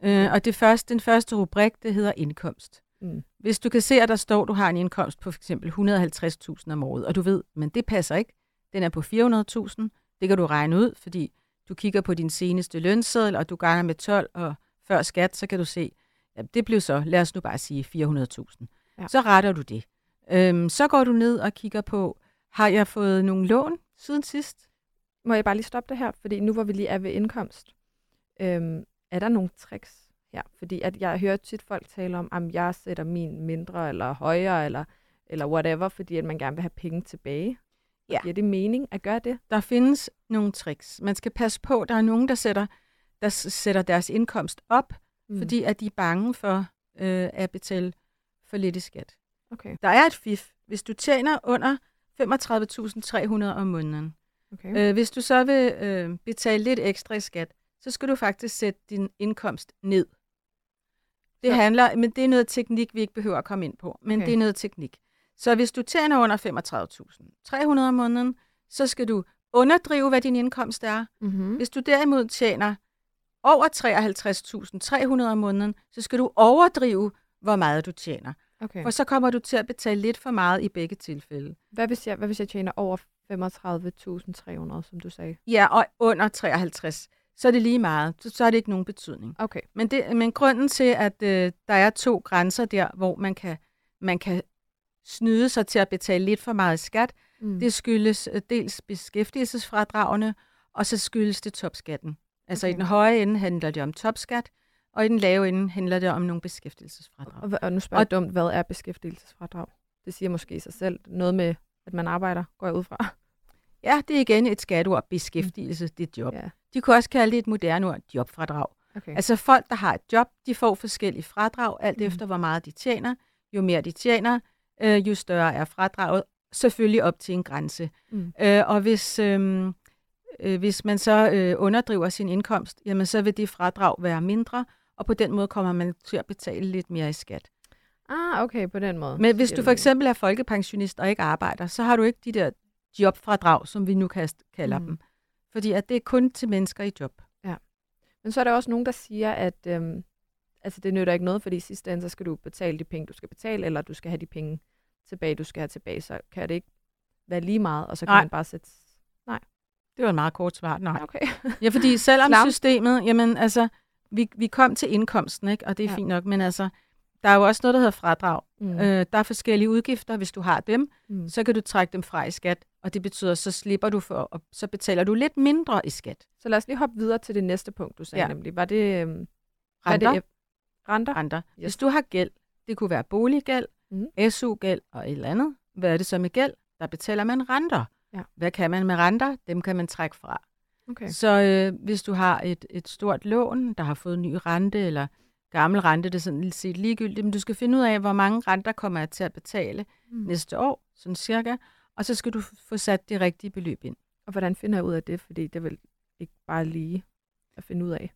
Øh, 0.03 0.31
og 0.33 0.45
det 0.45 0.55
første, 0.55 0.93
den 0.93 0.99
første 0.99 1.35
rubrik, 1.35 1.71
det 1.83 1.93
hedder 1.93 2.11
indkomst. 2.17 2.81
Mm. 3.01 3.23
Hvis 3.39 3.59
du 3.59 3.69
kan 3.69 3.81
se, 3.81 4.01
at 4.01 4.09
der 4.09 4.15
står, 4.15 4.41
at 4.41 4.47
du 4.47 4.53
har 4.53 4.69
en 4.69 4.77
indkomst 4.77 5.19
på 5.19 5.31
f.eks. 5.31 5.51
150.000 5.51 6.71
om 6.71 6.83
året, 6.83 7.05
og 7.05 7.15
du 7.15 7.21
ved, 7.21 7.43
men 7.53 7.69
det 7.69 7.85
passer 7.85 8.15
ikke, 8.15 8.33
den 8.73 8.83
er 8.83 8.89
på 8.89 8.99
400.000, 8.99 9.07
det 10.21 10.27
kan 10.27 10.37
du 10.37 10.45
regne 10.45 10.75
ud, 10.75 10.93
fordi 10.97 11.31
du 11.69 11.73
kigger 11.73 12.01
på 12.01 12.13
din 12.13 12.29
seneste 12.29 12.79
lønseddel, 12.79 13.35
og 13.35 13.49
du 13.49 13.55
ganger 13.55 13.83
med 13.83 13.95
12, 13.95 14.29
og 14.33 14.53
før 14.87 15.01
skat, 15.01 15.35
så 15.35 15.47
kan 15.47 15.59
du 15.59 15.65
se, 15.65 15.91
at 16.35 16.53
det 16.53 16.65
blev 16.65 16.81
så, 16.81 17.03
lad 17.05 17.21
os 17.21 17.35
nu 17.35 17.41
bare 17.41 17.57
sige 17.57 17.85
400.000. 17.95 18.65
Ja. 18.97 19.07
Så 19.07 19.21
retter 19.21 19.51
du 19.51 19.61
det. 19.61 19.85
Øhm, 20.31 20.69
så 20.69 20.87
går 20.87 21.03
du 21.03 21.11
ned 21.11 21.39
og 21.39 21.53
kigger 21.53 21.81
på, 21.81 22.19
har 22.51 22.67
jeg 22.67 22.87
fået 22.87 23.25
nogle 23.25 23.47
lån 23.47 23.77
siden 23.97 24.23
sidst? 24.23 24.69
Må 25.25 25.33
jeg 25.33 25.43
bare 25.43 25.55
lige 25.55 25.63
stoppe 25.63 25.89
det 25.89 25.97
her, 25.97 26.11
fordi 26.11 26.39
nu 26.39 26.53
hvor 26.53 26.63
vi 26.63 26.73
lige 26.73 26.87
er 26.87 26.97
ved 26.97 27.11
indkomst, 27.11 27.75
øhm, 28.41 28.83
er 29.11 29.19
der 29.19 29.29
nogle 29.29 29.49
tricks 29.57 30.09
her? 30.33 30.41
Fordi 30.57 30.81
at 30.81 30.97
jeg 30.97 31.19
hører 31.19 31.37
tit 31.37 31.61
folk 31.61 31.87
tale 31.87 32.17
om, 32.17 32.29
at 32.31 32.53
jeg 32.53 32.75
sætter 32.75 33.03
min 33.03 33.41
mindre 33.41 33.89
eller 33.89 34.13
højere, 34.13 34.65
eller, 34.65 34.83
eller 35.27 35.45
whatever, 35.45 35.89
fordi 35.89 36.17
at 36.17 36.25
man 36.25 36.37
gerne 36.37 36.55
vil 36.55 36.61
have 36.61 36.69
penge 36.69 37.01
tilbage. 37.01 37.57
Ja. 38.09 38.19
Giver 38.21 38.33
det 38.33 38.43
mening 38.43 38.87
at 38.91 39.01
gøre 39.01 39.19
det? 39.19 39.39
Der 39.49 39.59
findes 39.59 40.09
nogle 40.29 40.51
tricks. 40.51 41.01
Man 41.01 41.15
skal 41.15 41.31
passe 41.31 41.61
på, 41.61 41.85
der 41.89 41.95
er 41.95 42.01
nogen, 42.01 42.27
der 42.27 42.35
sætter, 42.35 42.67
der 43.21 43.29
sætter 43.29 43.81
deres 43.81 44.09
indkomst 44.09 44.61
op, 44.69 44.93
mm. 45.29 45.37
fordi 45.37 45.63
at 45.63 45.79
de 45.79 45.85
er 45.85 45.91
bange 45.95 46.33
for 46.33 46.65
øh, 46.99 47.29
at 47.33 47.51
betale 47.51 47.93
for 48.45 48.57
lidt 48.57 48.75
i 48.75 48.79
skat. 48.79 49.15
Okay. 49.51 49.75
Der 49.81 49.89
er 49.89 50.05
et 50.05 50.15
fif. 50.15 50.51
Hvis 50.67 50.83
du 50.83 50.93
tjener 50.93 51.39
under 51.43 51.77
35.300 52.21 53.59
om 53.59 53.67
måneden, 53.67 54.15
okay. 54.53 54.89
øh, 54.89 54.93
hvis 54.93 55.11
du 55.11 55.21
så 55.21 55.43
vil 55.43 55.73
øh, 55.73 56.17
betale 56.25 56.63
lidt 56.63 56.79
ekstra 56.79 57.15
i 57.15 57.19
skat, 57.19 57.53
så 57.81 57.91
skal 57.91 58.09
du 58.09 58.15
faktisk 58.15 58.57
sætte 58.57 58.79
din 58.89 59.09
indkomst 59.19 59.73
ned. 59.83 60.05
Det 61.43 61.51
så. 61.51 61.55
handler, 61.55 61.95
men 61.95 62.11
det 62.11 62.23
er 62.23 62.27
noget 62.27 62.47
teknik, 62.47 62.93
vi 62.93 63.01
ikke 63.01 63.13
behøver 63.13 63.37
at 63.37 63.45
komme 63.45 63.65
ind 63.65 63.77
på, 63.77 63.99
men 64.01 64.19
okay. 64.19 64.25
det 64.25 64.33
er 64.33 64.37
noget 64.37 64.55
teknik. 64.55 64.97
Så 65.37 65.55
hvis 65.55 65.71
du 65.71 65.81
tjener 65.81 66.19
under 66.19 66.37
35.300 66.37 67.79
om 67.81 67.93
måneden, 67.93 68.35
så 68.69 68.87
skal 68.87 69.07
du 69.07 69.23
underdrive, 69.53 70.09
hvad 70.09 70.21
din 70.21 70.35
indkomst 70.35 70.83
er. 70.83 71.05
Mm-hmm. 71.21 71.55
Hvis 71.55 71.69
du 71.69 71.79
derimod 71.79 72.25
tjener 72.25 72.75
over 73.43 73.67
53.300 75.23 75.31
om 75.31 75.37
måneden, 75.37 75.75
så 75.91 76.01
skal 76.01 76.19
du 76.19 76.31
overdrive, 76.35 77.11
hvor 77.41 77.55
meget 77.55 77.85
du 77.85 77.91
tjener. 77.91 78.33
Okay. 78.61 78.83
For 78.83 78.89
så 78.89 79.03
kommer 79.03 79.29
du 79.29 79.39
til 79.39 79.57
at 79.57 79.67
betale 79.67 80.01
lidt 80.01 80.17
for 80.17 80.31
meget 80.31 80.63
i 80.63 80.69
begge 80.69 80.95
tilfælde. 80.95 81.55
Hvad 81.71 81.87
hvis 81.87 82.07
jeg, 82.07 82.15
hvad 82.15 82.27
hvis 82.27 82.39
jeg 82.39 82.49
tjener 82.49 82.71
over 82.75 82.97
35.300, 83.31 84.89
som 84.89 84.99
du 84.99 85.09
sagde? 85.09 85.35
Ja, 85.47 85.67
og 85.71 85.85
under 85.99 86.27
53 86.27 87.09
så 87.37 87.47
er 87.47 87.51
det 87.51 87.61
lige 87.61 87.79
meget. 87.79 88.15
Så, 88.19 88.29
så 88.29 88.45
er 88.45 88.49
det 88.49 88.57
ikke 88.57 88.69
nogen 88.69 88.85
betydning. 88.85 89.35
Okay. 89.39 89.59
Men, 89.75 89.87
det, 89.87 90.15
men 90.15 90.31
grunden 90.31 90.67
til, 90.67 90.83
at 90.83 91.23
øh, 91.23 91.51
der 91.67 91.73
er 91.73 91.89
to 91.89 92.21
grænser 92.25 92.65
der, 92.65 92.87
hvor 92.93 93.15
man 93.15 93.35
kan, 93.35 93.57
man 94.01 94.19
kan 94.19 94.41
snyde 95.05 95.49
sig 95.49 95.67
til 95.67 95.79
at 95.79 95.89
betale 95.89 96.25
lidt 96.25 96.39
for 96.39 96.53
meget 96.53 96.79
skat, 96.79 97.13
mm. 97.41 97.59
det 97.59 97.73
skyldes 97.73 98.29
øh, 98.33 98.41
dels 98.49 98.81
beskæftigelsesfradragene, 98.81 100.35
og 100.73 100.85
så 100.85 100.97
skyldes 100.97 101.41
det 101.41 101.53
topskatten. 101.53 102.17
Altså 102.47 102.67
okay. 102.67 102.73
i 102.73 102.77
den 102.77 102.85
høje 102.85 103.17
ende 103.17 103.39
handler 103.39 103.71
det 103.71 103.83
om 103.83 103.93
topskat, 103.93 104.49
og 104.93 105.05
i 105.05 105.07
den 105.07 105.19
lave 105.19 105.47
ende 105.47 105.69
handler 105.69 105.99
det 105.99 106.09
om 106.09 106.21
nogle 106.21 106.41
beskæftigelsesfradrag. 106.41 107.43
Og, 107.43 107.59
og 107.61 107.73
nu 107.73 107.79
spørger 107.79 108.01
jeg 108.01 108.11
dumt, 108.11 108.31
hvad 108.31 108.45
er 108.45 108.63
beskæftigelsesfradrag? 108.63 109.65
Det 110.05 110.13
siger 110.13 110.29
måske 110.29 110.55
i 110.55 110.59
sig 110.59 110.73
selv 110.73 110.99
noget 111.07 111.35
med, 111.35 111.55
at 111.85 111.93
man 111.93 112.07
arbejder, 112.07 112.43
går 112.57 112.67
jeg 112.67 112.75
ud 112.75 112.83
fra. 112.83 112.97
Ja, 113.83 114.01
det 114.07 114.15
er 114.15 114.19
igen 114.19 114.47
et 114.47 114.61
skatteord, 114.61 115.07
beskæftigelse, 115.09 115.85
mm. 115.85 115.89
det 115.97 116.03
er 116.03 116.21
job. 116.21 116.33
Ja. 116.33 116.49
De 116.73 116.81
kunne 116.81 116.95
også 116.95 117.09
kalde 117.09 117.31
det 117.31 117.37
et 117.37 117.47
moderne 117.47 117.87
ord, 117.87 117.99
jobfradrag. 118.13 118.65
Okay. 118.95 119.15
Altså 119.15 119.35
folk, 119.35 119.69
der 119.69 119.75
har 119.75 119.93
et 119.93 120.01
job, 120.13 120.27
de 120.45 120.55
får 120.55 120.75
forskellige 120.75 121.23
fradrag, 121.23 121.77
alt 121.79 121.97
mm. 121.97 122.05
efter 122.05 122.25
hvor 122.25 122.37
meget 122.37 122.65
de 122.65 122.71
tjener. 122.71 123.15
Jo 123.53 123.61
mere 123.61 123.81
de 123.81 123.91
tjener, 123.91 124.39
øh, 124.81 125.07
jo 125.07 125.15
større 125.15 125.53
er 125.53 125.65
fradraget, 125.65 126.23
selvfølgelig 126.51 127.03
op 127.03 127.19
til 127.19 127.33
en 127.33 127.43
grænse. 127.43 127.89
Mm. 128.11 128.33
Øh, 128.41 128.63
og 128.67 128.81
hvis, 128.81 129.19
øh, 129.19 129.65
øh, 130.39 130.59
hvis 130.59 130.85
man 130.85 130.97
så 130.97 131.31
øh, 131.31 131.55
underdriver 131.57 132.09
sin 132.09 132.29
indkomst, 132.29 132.81
jamen 132.85 133.05
så 133.05 133.21
vil 133.21 133.37
det 133.37 133.49
fradrag 133.49 133.95
være 133.99 134.21
mindre, 134.21 134.65
og 134.97 135.05
på 135.05 135.13
den 135.13 135.31
måde 135.31 135.47
kommer 135.47 135.71
man 135.71 135.93
til 136.05 136.17
at 136.17 136.25
betale 136.25 136.65
lidt 136.65 136.89
mere 136.89 137.09
i 137.09 137.13
skat. 137.13 137.49
Ah, 138.09 138.43
okay, 138.43 138.69
på 138.69 138.79
den 138.79 138.97
måde. 138.97 139.17
Men 139.17 139.35
hvis 139.35 139.51
du 139.51 139.63
for 139.63 139.71
eksempel 139.71 140.07
er 140.07 140.13
folkepensionist 140.13 140.99
og 140.99 141.09
ikke 141.09 141.21
arbejder, 141.21 141.67
så 141.67 141.83
har 141.83 141.95
du 141.95 142.03
ikke 142.03 142.19
de 142.25 142.31
der 142.31 142.51
jobfradrag, 142.99 143.67
som 143.67 143.87
vi 143.87 143.93
nu 143.93 144.07
kalder 144.53 144.79
mm. 144.79 144.85
dem. 144.85 144.99
Fordi 145.51 145.71
at 145.71 145.89
det 145.89 145.97
er 145.97 146.01
kun 146.05 146.31
til 146.31 146.49
mennesker 146.49 146.83
i 146.83 146.91
job. 146.99 147.21
Ja. 147.43 147.55
Men 148.23 148.31
så 148.31 148.39
er 148.39 148.43
der 148.43 148.51
også 148.51 148.69
nogen, 148.69 148.85
der 148.85 148.91
siger, 148.91 149.31
at 149.31 149.67
øhm, 149.67 150.03
altså, 150.61 150.81
det 150.81 150.93
nytter 150.93 151.13
ikke 151.13 151.25
noget, 151.25 151.41
fordi 151.41 151.55
i 151.55 151.59
sidste 151.59 151.91
ende, 151.91 152.01
så 152.01 152.09
skal 152.09 152.25
du 152.25 152.35
betale 152.35 152.79
de 152.79 152.83
penge, 152.83 153.05
du 153.05 153.13
skal 153.13 153.29
betale, 153.29 153.65
eller 153.65 153.81
du 153.81 153.93
skal 153.93 154.09
have 154.09 154.19
de 154.19 154.25
penge 154.25 154.59
tilbage, 155.09 155.35
du 155.35 155.43
skal 155.43 155.61
have 155.61 155.67
tilbage. 155.67 156.01
Så 156.01 156.19
kan 156.31 156.49
det 156.49 156.55
ikke 156.55 156.71
være 157.27 157.41
lige 157.41 157.59
meget, 157.59 157.87
og 157.87 157.97
så 157.97 158.05
kan 158.05 158.13
Nej. 158.13 158.21
man 158.21 158.29
bare 158.29 158.43
sætte... 158.43 158.69
Det 159.97 160.03
var 160.03 160.09
en 160.09 160.15
meget 160.15 160.33
kort 160.33 160.55
svar. 160.55 160.77
Nej. 160.77 160.99
Okay. 161.03 161.27
ja, 161.61 161.69
fordi 161.69 161.97
selvom 161.97 162.29
Slam. 162.29 162.51
systemet, 162.51 163.05
jamen 163.05 163.37
altså, 163.37 163.67
vi, 164.11 164.29
vi 164.35 164.47
kom 164.47 164.75
til 164.75 164.93
indkomsten, 164.93 165.47
ikke? 165.47 165.67
og 165.67 165.77
det 165.77 165.85
er 165.85 165.89
ja. 165.89 165.95
fint 165.95 166.07
nok, 166.07 166.25
men 166.25 166.41
altså, 166.41 166.69
der 167.23 167.29
er 167.29 167.35
jo 167.35 167.47
også 167.47 167.59
noget, 167.63 167.73
der 167.73 167.79
hedder 167.79 167.91
fradrag. 167.91 168.41
Mm. 168.59 168.79
Øh, 168.79 169.05
der 169.13 169.19
er 169.19 169.23
forskellige 169.23 169.69
udgifter. 169.69 170.17
Hvis 170.17 170.31
du 170.31 170.41
har 170.41 170.59
dem, 170.59 170.91
mm. 171.09 171.29
så 171.29 171.43
kan 171.43 171.55
du 171.55 171.61
trække 171.61 171.93
dem 171.93 172.03
fra 172.03 172.23
i 172.23 172.31
skat, 172.31 172.65
og 172.83 172.93
det 172.93 173.01
betyder, 173.01 173.33
så 173.33 173.51
slipper 173.51 173.89
du 173.89 173.99
for, 173.99 174.15
og 174.15 174.41
så 174.51 174.67
betaler 174.67 175.03
du 175.03 175.13
lidt 175.13 175.37
mindre 175.37 175.81
i 175.85 175.89
skat. 175.89 176.27
Så 176.39 176.49
lad 176.49 176.57
os 176.57 176.67
lige 176.67 176.77
hoppe 176.77 176.95
videre 176.97 177.17
til 177.17 177.35
det 177.35 177.43
næste 177.43 177.71
punkt, 177.71 177.97
du 177.97 178.03
sagde 178.03 178.23
ja. 178.23 178.27
nemlig. 178.27 178.55
Var 178.55 178.65
det... 178.65 179.01
Øhm, 179.01 179.27
renter? 179.87 180.13
det, 180.13 180.23
renter? 180.89 181.17
Renter. 181.17 181.37
Yes. 181.37 181.63
Hvis 181.63 181.77
du 181.77 181.87
har 181.87 182.01
gæld, 182.01 182.31
det 182.67 182.77
kunne 182.77 182.89
være 182.89 183.03
boliggæld, 183.03 183.65
mm. 183.91 184.29
SU-gæld 184.29 184.81
og 184.91 185.09
et 185.09 185.11
eller 185.11 185.29
andet. 185.29 185.55
Hvad 185.73 185.93
er 185.93 185.97
det 185.97 186.05
så 186.05 186.17
med 186.17 186.29
gæld? 186.29 186.53
Der 186.79 186.87
betaler 186.87 187.23
man 187.23 187.49
renter. 187.49 187.85
Ja. 188.17 188.23
Hvad 188.35 188.51
kan 188.51 188.71
man 188.71 188.85
med 188.85 188.95
renter? 188.95 189.35
Dem 189.47 189.61
kan 189.61 189.75
man 189.75 189.87
trække 189.87 190.15
fra. 190.15 190.41
Okay. 190.89 191.09
Så 191.09 191.41
øh, 191.41 191.83
hvis 191.83 192.03
du 192.03 192.13
har 192.13 192.41
et, 192.41 192.65
et 192.69 192.87
stort 192.87 193.25
lån, 193.25 193.73
der 193.73 193.83
har 193.83 193.93
fået 193.93 194.19
ny 194.19 194.37
rente, 194.45 194.79
eller 194.79 195.07
gammel 195.51 195.81
rente, 195.81 196.09
det 196.09 196.15
er 196.15 196.19
sådan 196.19 196.51
set 196.51 196.77
ligegyldigt, 196.77 197.25
men 197.25 197.31
du 197.31 197.39
skal 197.39 197.55
finde 197.55 197.77
ud 197.77 197.83
af, 197.83 197.99
hvor 197.99 198.13
mange 198.13 198.41
renter 198.47 198.71
kommer 198.71 198.99
jeg 198.99 199.09
til 199.09 199.23
at 199.23 199.33
betale 199.33 199.85
mm. 200.11 200.17
næste 200.17 200.59
år, 200.59 200.83
sådan 200.95 201.15
cirka, 201.15 201.55
og 201.97 202.05
så 202.05 202.15
skal 202.15 202.33
du 202.33 202.41
få 202.41 202.77
sat 202.77 203.09
det 203.09 203.21
rigtige 203.21 203.51
beløb 203.51 203.83
ind. 203.83 203.95
Og 204.25 204.31
hvordan 204.31 204.55
finder 204.55 204.77
jeg 204.77 204.85
ud 204.85 204.93
af 204.93 205.03
det? 205.03 205.21
Fordi 205.21 205.47
det 205.47 205.55
er 205.55 205.63
vel 205.63 205.77
ikke 206.19 206.33
bare 206.47 206.65
lige 206.65 207.03
at 207.57 207.63
finde 207.63 207.85
ud 207.85 207.91
af. 207.91 208.13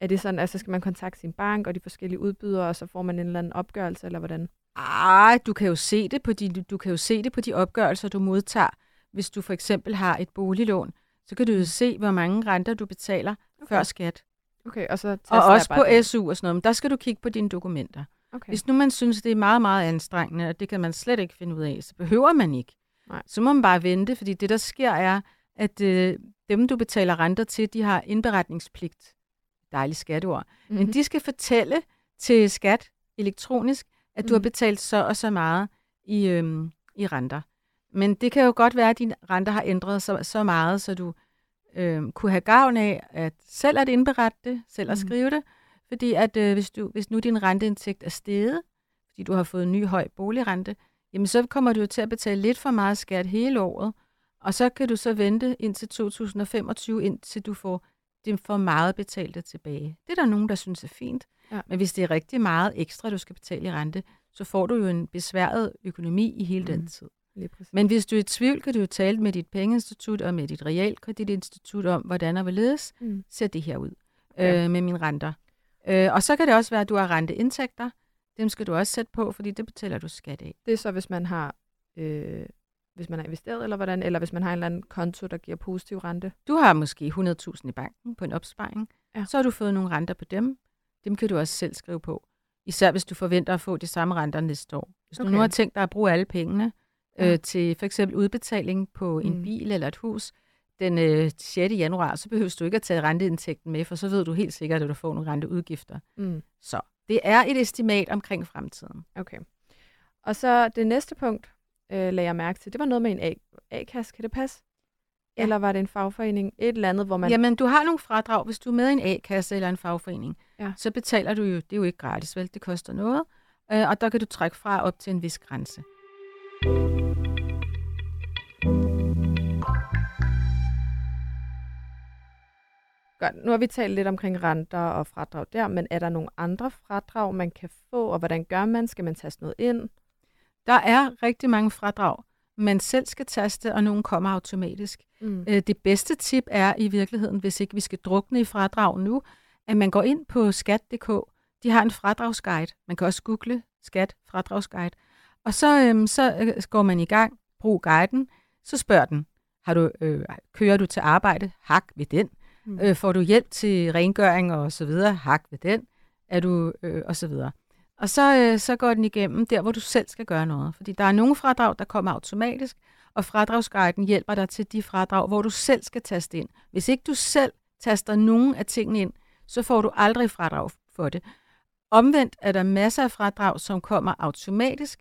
Er 0.00 0.06
det 0.06 0.20
sådan, 0.20 0.38
altså 0.38 0.58
skal 0.58 0.70
man 0.70 0.80
kontakte 0.80 1.20
sin 1.20 1.32
bank 1.32 1.66
og 1.66 1.74
de 1.74 1.80
forskellige 1.80 2.18
udbydere, 2.18 2.68
og 2.68 2.76
så 2.76 2.86
får 2.86 3.02
man 3.02 3.18
en 3.18 3.26
eller 3.26 3.38
anden 3.38 3.52
opgørelse, 3.52 4.06
eller 4.06 4.18
hvordan? 4.18 4.48
Ah, 4.76 5.38
du 5.46 5.52
kan 5.52 5.68
jo 5.68 5.74
se 5.74 6.08
det 6.08 6.22
på 6.22 6.32
de, 6.32 6.48
du 6.62 6.76
kan 6.76 6.90
jo 6.90 6.96
se 6.96 7.22
det 7.22 7.32
på 7.32 7.40
de 7.40 7.54
opgørelser, 7.54 8.08
du 8.08 8.18
modtager. 8.18 8.70
Hvis 9.12 9.30
du 9.30 9.42
for 9.42 9.52
eksempel 9.52 9.94
har 9.94 10.16
et 10.16 10.28
boliglån, 10.28 10.92
så 11.26 11.34
kan 11.34 11.46
du 11.46 11.52
jo 11.52 11.64
se, 11.64 11.98
hvor 11.98 12.10
mange 12.10 12.46
renter 12.46 12.74
du 12.74 12.86
betaler 12.86 13.34
okay. 13.62 13.76
før 13.76 13.82
skat. 13.82 14.22
Okay, 14.66 14.86
og 14.88 14.98
så 14.98 15.18
og 15.28 15.44
også 15.44 15.74
på 15.74 15.84
det. 15.88 16.06
SU 16.06 16.30
og 16.30 16.36
sådan 16.36 16.46
noget, 16.46 16.56
men 16.56 16.62
der 16.62 16.72
skal 16.72 16.90
du 16.90 16.96
kigge 16.96 17.20
på 17.22 17.28
dine 17.28 17.48
dokumenter. 17.48 18.04
Okay. 18.32 18.50
Hvis 18.50 18.66
nu 18.66 18.74
man 18.74 18.90
synes, 18.90 19.22
det 19.22 19.32
er 19.32 19.36
meget, 19.36 19.62
meget 19.62 19.88
anstrengende, 19.88 20.48
og 20.48 20.60
det 20.60 20.68
kan 20.68 20.80
man 20.80 20.92
slet 20.92 21.18
ikke 21.18 21.34
finde 21.34 21.54
ud 21.54 21.62
af, 21.62 21.78
så 21.80 21.94
behøver 21.94 22.32
man 22.32 22.54
ikke. 22.54 22.72
Nej. 23.08 23.22
Så 23.26 23.40
må 23.40 23.52
man 23.52 23.62
bare 23.62 23.82
vente, 23.82 24.16
fordi 24.16 24.34
det, 24.34 24.48
der 24.48 24.56
sker, 24.56 24.90
er, 24.90 25.20
at 25.56 25.80
øh, 25.80 26.18
dem, 26.48 26.68
du 26.68 26.76
betaler 26.76 27.20
renter 27.20 27.44
til, 27.44 27.72
de 27.72 27.82
har 27.82 28.02
indberetningspligt. 28.06 29.14
Dejligt 29.72 29.98
skatteord. 29.98 30.46
Mm-hmm. 30.46 30.84
Men 30.84 30.92
de 30.92 31.04
skal 31.04 31.20
fortælle 31.20 31.82
til 32.18 32.50
skat 32.50 32.90
elektronisk, 33.18 33.86
at 34.16 34.24
mm. 34.24 34.28
du 34.28 34.34
har 34.34 34.38
mhm. 34.38 34.42
betalt 34.42 34.80
så 34.80 35.04
og 35.04 35.16
så 35.16 35.30
meget 35.30 35.68
i, 36.04 36.26
øhm, 36.26 36.72
i 36.94 37.06
renter. 37.06 37.40
Men 37.98 38.14
det 38.14 38.32
kan 38.32 38.44
jo 38.44 38.52
godt 38.56 38.76
være, 38.76 38.90
at 38.90 38.98
dine 38.98 39.14
renter 39.30 39.52
har 39.52 39.62
ændret 39.66 40.02
så, 40.02 40.18
så 40.22 40.42
meget, 40.42 40.80
så 40.80 40.94
du 40.94 41.14
øh, 41.76 42.12
kunne 42.12 42.30
have 42.30 42.40
gavn 42.40 42.76
af 42.76 43.06
at 43.10 43.34
selv 43.48 43.78
at 43.78 43.88
indberette 43.88 44.38
det, 44.44 44.62
selv 44.68 44.90
at 44.90 44.98
mm. 44.98 45.06
skrive 45.06 45.30
det. 45.30 45.42
Fordi 45.88 46.12
at 46.12 46.36
øh, 46.36 46.52
hvis, 46.52 46.70
du, 46.70 46.88
hvis 46.88 47.10
nu 47.10 47.18
din 47.18 47.42
renteindtægt 47.42 48.02
er 48.02 48.10
steget, 48.10 48.62
fordi 49.08 49.22
du 49.22 49.32
har 49.32 49.42
fået 49.42 49.62
en 49.62 49.72
ny 49.72 49.86
høj 49.86 50.08
boligrente, 50.16 50.76
jamen 51.12 51.26
så 51.26 51.46
kommer 51.46 51.72
du 51.72 51.80
jo 51.80 51.86
til 51.86 52.00
at 52.00 52.08
betale 52.08 52.42
lidt 52.42 52.58
for 52.58 52.70
meget 52.70 52.98
skat 52.98 53.26
hele 53.26 53.60
året, 53.60 53.92
og 54.40 54.54
så 54.54 54.68
kan 54.68 54.88
du 54.88 54.96
så 54.96 55.12
vente 55.14 55.56
indtil 55.58 55.88
2025, 55.88 57.04
indtil 57.04 57.42
du 57.42 57.54
får 57.54 57.84
det 58.24 58.40
for 58.40 58.56
meget 58.56 58.94
betalte 58.94 59.40
tilbage. 59.40 59.96
Det 60.06 60.18
er 60.18 60.22
der 60.22 60.30
nogen, 60.30 60.48
der 60.48 60.54
synes 60.54 60.84
er 60.84 60.88
fint. 60.88 61.26
Ja. 61.52 61.60
Men 61.66 61.76
hvis 61.76 61.92
det 61.92 62.04
er 62.04 62.10
rigtig 62.10 62.40
meget 62.40 62.72
ekstra, 62.76 63.10
du 63.10 63.18
skal 63.18 63.34
betale 63.34 63.68
i 63.68 63.72
rente, 63.72 64.02
så 64.32 64.44
får 64.44 64.66
du 64.66 64.74
jo 64.74 64.86
en 64.86 65.06
besværet 65.06 65.72
økonomi 65.84 66.34
i 66.36 66.44
hele 66.44 66.60
mm. 66.64 66.66
den 66.66 66.86
tid. 66.86 67.08
Men 67.72 67.86
hvis 67.86 68.06
du 68.06 68.16
er 68.16 68.20
i 68.20 68.22
tvivl, 68.22 68.62
kan 68.62 68.74
du 68.74 68.80
jo 68.80 68.86
tale 68.86 69.18
med 69.18 69.32
dit 69.32 69.46
pengeinstitut 69.46 70.22
og 70.22 70.34
med 70.34 70.48
dit 70.48 70.66
realkreditinstitut 70.66 71.86
om, 71.86 72.02
hvordan 72.02 72.36
og 72.36 72.42
hvorledes 72.42 72.92
mm. 73.00 73.24
ser 73.30 73.46
det 73.46 73.62
her 73.62 73.76
ud 73.76 73.90
ja. 74.38 74.64
øh, 74.64 74.70
med 74.70 74.80
mine 74.80 74.98
renter. 74.98 75.32
Øh, 75.88 76.12
og 76.12 76.22
så 76.22 76.36
kan 76.36 76.46
det 76.46 76.54
også 76.54 76.70
være, 76.70 76.80
at 76.80 76.88
du 76.88 76.94
har 76.94 77.10
renteindtægter. 77.10 77.90
Dem 78.36 78.48
skal 78.48 78.66
du 78.66 78.74
også 78.74 78.92
sætte 78.92 79.10
på, 79.12 79.32
fordi 79.32 79.50
det 79.50 79.66
betaler 79.66 79.98
du 79.98 80.08
skat 80.08 80.42
af. 80.42 80.54
Det 80.66 80.72
er 80.72 80.76
så, 80.76 80.90
hvis 80.90 81.10
man 81.10 81.26
har 81.26 81.56
øh, 81.96 82.46
hvis 82.98 83.08
man 83.10 83.20
er 83.20 83.24
investeret, 83.24 83.62
eller 83.62 83.76
hvordan? 83.76 84.02
Eller 84.02 84.18
hvis 84.18 84.32
man 84.32 84.42
har 84.42 84.50
en 84.50 84.52
eller 84.52 84.66
anden 84.66 84.82
konto, 84.82 85.26
der 85.26 85.38
giver 85.38 85.56
positiv 85.56 85.98
rente? 85.98 86.32
Du 86.48 86.54
har 86.54 86.72
måske 86.72 87.12
100.000 87.16 87.68
i 87.68 87.72
banken 87.72 88.14
på 88.14 88.24
en 88.24 88.32
opsparing. 88.32 88.88
Ja. 89.16 89.24
Så 89.24 89.36
har 89.36 89.42
du 89.42 89.50
fået 89.50 89.74
nogle 89.74 89.90
renter 89.90 90.14
på 90.14 90.24
dem. 90.24 90.58
Dem 91.04 91.16
kan 91.16 91.28
du 91.28 91.38
også 91.38 91.54
selv 91.54 91.74
skrive 91.74 92.00
på. 92.00 92.26
Især 92.66 92.90
hvis 92.90 93.04
du 93.04 93.14
forventer 93.14 93.54
at 93.54 93.60
få 93.60 93.76
de 93.76 93.86
samme 93.86 94.14
renter 94.14 94.40
næste 94.40 94.76
år. 94.76 94.90
Hvis 95.08 95.20
okay. 95.20 95.28
du 95.28 95.32
nu 95.32 95.40
har 95.40 95.48
tænkt 95.48 95.74
dig 95.74 95.82
at 95.82 95.90
bruge 95.90 96.12
alle 96.12 96.24
pengene 96.24 96.72
ja. 97.18 97.32
øh, 97.32 97.38
til 97.38 97.76
for 97.78 97.86
eksempel 97.86 98.16
udbetaling 98.16 98.88
på 98.94 99.18
en 99.18 99.36
mm. 99.36 99.42
bil 99.42 99.72
eller 99.72 99.88
et 99.88 99.96
hus 99.96 100.32
den 100.80 100.98
øh, 100.98 101.30
6. 101.38 101.72
januar, 101.72 102.16
så 102.16 102.28
behøver 102.28 102.56
du 102.58 102.64
ikke 102.64 102.74
at 102.74 102.82
tage 102.82 103.00
renteindtægten 103.00 103.72
med, 103.72 103.84
for 103.84 103.94
så 103.94 104.08
ved 104.08 104.24
du 104.24 104.32
helt 104.32 104.52
sikkert, 104.52 104.82
at 104.82 104.88
du 104.88 104.94
får 104.94 105.14
nogle 105.14 105.30
renteudgifter. 105.30 105.98
Mm. 106.16 106.42
Så 106.60 106.80
det 107.08 107.20
er 107.22 107.44
et 107.44 107.60
estimat 107.60 108.08
omkring 108.08 108.46
fremtiden. 108.46 109.04
Okay. 109.16 109.38
Og 110.22 110.36
så 110.36 110.68
det 110.68 110.86
næste 110.86 111.14
punkt, 111.14 111.52
øh, 111.92 111.98
lagde 111.98 112.22
jeg 112.22 112.36
mærke 112.36 112.58
til, 112.58 112.72
det 112.72 112.78
var 112.78 112.84
noget 112.84 113.02
med 113.02 113.10
en 113.10 113.36
A-kasse. 113.70 114.12
Kan 114.12 114.22
det 114.22 114.30
passe? 114.30 114.62
Ja. 115.36 115.42
Eller 115.42 115.56
var 115.56 115.72
det 115.72 115.78
en 115.78 115.86
fagforening? 115.86 116.52
Et 116.58 116.68
eller 116.68 116.88
andet, 116.88 117.06
hvor 117.06 117.16
man... 117.16 117.30
Jamen, 117.30 117.56
du 117.56 117.66
har 117.66 117.84
nogle 117.84 117.98
fradrag. 117.98 118.44
Hvis 118.44 118.58
du 118.58 118.70
er 118.70 118.74
med 118.74 118.88
i 118.88 118.92
en 118.92 119.00
A-kasse 119.00 119.54
eller 119.54 119.68
en 119.68 119.76
fagforening, 119.76 120.36
ja. 120.58 120.72
så 120.76 120.90
betaler 120.90 121.34
du 121.34 121.42
jo, 121.42 121.56
det 121.56 121.72
er 121.72 121.76
jo 121.76 121.82
ikke 121.82 121.98
gratis, 121.98 122.36
vel? 122.36 122.50
Det 122.54 122.62
koster 122.62 122.92
noget. 122.92 123.22
Øh, 123.72 123.88
og 123.88 124.00
der 124.00 124.08
kan 124.08 124.20
du 124.20 124.26
trække 124.26 124.56
fra 124.56 124.82
op 124.82 124.98
til 124.98 125.10
en 125.10 125.22
vis 125.22 125.38
grænse. 125.38 125.82
Godt. 133.18 133.44
Nu 133.44 133.50
har 133.50 133.58
vi 133.58 133.66
talt 133.66 133.94
lidt 133.94 134.06
omkring 134.06 134.42
renter 134.42 134.78
og 134.78 135.06
fradrag 135.06 135.46
der, 135.52 135.68
men 135.68 135.86
er 135.90 135.98
der 135.98 136.08
nogle 136.08 136.28
andre 136.36 136.70
fradrag, 136.70 137.34
man 137.34 137.50
kan 137.50 137.70
få, 137.90 138.06
og 138.06 138.18
hvordan 138.18 138.44
gør 138.44 138.64
man? 138.64 138.88
Skal 138.88 139.04
man 139.04 139.14
taste 139.14 139.42
noget 139.42 139.54
ind? 139.58 139.88
Der 140.66 140.72
er 140.72 141.22
rigtig 141.22 141.50
mange 141.50 141.70
fradrag, 141.70 142.16
man 142.56 142.80
selv 142.80 143.06
skal 143.06 143.26
taste, 143.26 143.74
og 143.74 143.84
nogle 143.84 144.02
kommer 144.02 144.30
automatisk. 144.30 145.02
Mm. 145.20 145.44
Øh, 145.48 145.62
det 145.66 145.76
bedste 145.76 146.14
tip 146.14 146.44
er 146.46 146.74
i 146.78 146.88
virkeligheden, 146.88 147.38
hvis 147.38 147.60
ikke 147.60 147.74
vi 147.74 147.80
skal 147.80 147.98
drukne 147.98 148.40
i 148.40 148.44
fradrag 148.44 149.00
nu, 149.00 149.22
at 149.68 149.76
man 149.76 149.90
går 149.90 150.02
ind 150.02 150.26
på 150.26 150.52
skat.dk. 150.52 151.10
De 151.62 151.70
har 151.70 151.82
en 151.82 151.90
fradragsguide. 151.90 152.72
Man 152.88 152.96
kan 152.96 153.06
også 153.06 153.22
google 153.22 153.62
skat 153.82 154.14
fradragsguide. 154.30 154.90
Og 155.48 155.54
så, 155.54 155.80
øhm, 155.80 156.06
så 156.06 156.36
øh, 156.40 156.62
går 156.70 156.82
man 156.82 157.00
i 157.00 157.04
gang, 157.04 157.38
brug 157.60 157.82
guiden, 157.82 158.28
så 158.64 158.76
spørger 158.76 159.04
den, 159.04 159.26
har 159.64 159.74
du, 159.74 159.90
øh, 160.00 160.24
kører 160.52 160.76
du 160.76 160.86
til 160.86 161.00
arbejde? 161.00 161.50
Hak 161.60 161.84
ved 161.96 162.06
den. 162.06 162.30
Mm. 162.66 162.80
Øh, 162.80 162.96
får 162.96 163.12
du 163.12 163.20
hjælp 163.20 163.50
til 163.50 163.92
rengøring 163.92 164.52
og 164.52 164.72
så 164.72 164.84
videre? 164.84 165.14
Hak 165.14 165.44
ved 165.50 165.58
den. 165.58 165.86
Er 166.28 166.40
du, 166.40 166.72
øh, 166.82 167.02
og 167.06 167.16
så 167.16 167.26
videre. 167.26 167.50
Og 167.98 168.08
så, 168.08 168.36
øh, 168.36 168.58
så 168.58 168.76
går 168.76 168.94
den 168.94 169.04
igennem 169.04 169.46
der, 169.46 169.62
hvor 169.62 169.72
du 169.72 169.80
selv 169.80 170.08
skal 170.08 170.24
gøre 170.24 170.46
noget. 170.46 170.74
Fordi 170.74 170.92
der 170.92 171.04
er 171.04 171.12
nogle 171.12 171.36
fradrag, 171.36 171.74
der 171.78 171.84
kommer 171.84 172.12
automatisk, 172.12 172.76
og 173.14 173.24
fradragsguiden 173.24 174.04
hjælper 174.04 174.34
dig 174.34 174.48
til 174.48 174.72
de 174.72 174.82
fradrag, 174.82 175.26
hvor 175.26 175.42
du 175.42 175.50
selv 175.50 175.82
skal 175.82 176.02
taste 176.02 176.38
ind. 176.38 176.48
Hvis 176.70 176.88
ikke 176.88 177.02
du 177.06 177.14
selv 177.14 177.52
taster 177.80 178.16
nogen 178.16 178.54
af 178.54 178.66
tingene 178.66 179.00
ind, 179.00 179.12
så 179.46 179.62
får 179.62 179.82
du 179.82 179.90
aldrig 179.94 180.30
fradrag 180.30 180.70
for 180.96 181.08
det. 181.08 181.22
Omvendt 181.90 182.36
er 182.42 182.52
der 182.52 182.62
masser 182.62 183.04
af 183.04 183.10
fradrag, 183.10 183.60
som 183.60 183.80
kommer 183.80 184.14
automatisk. 184.18 185.00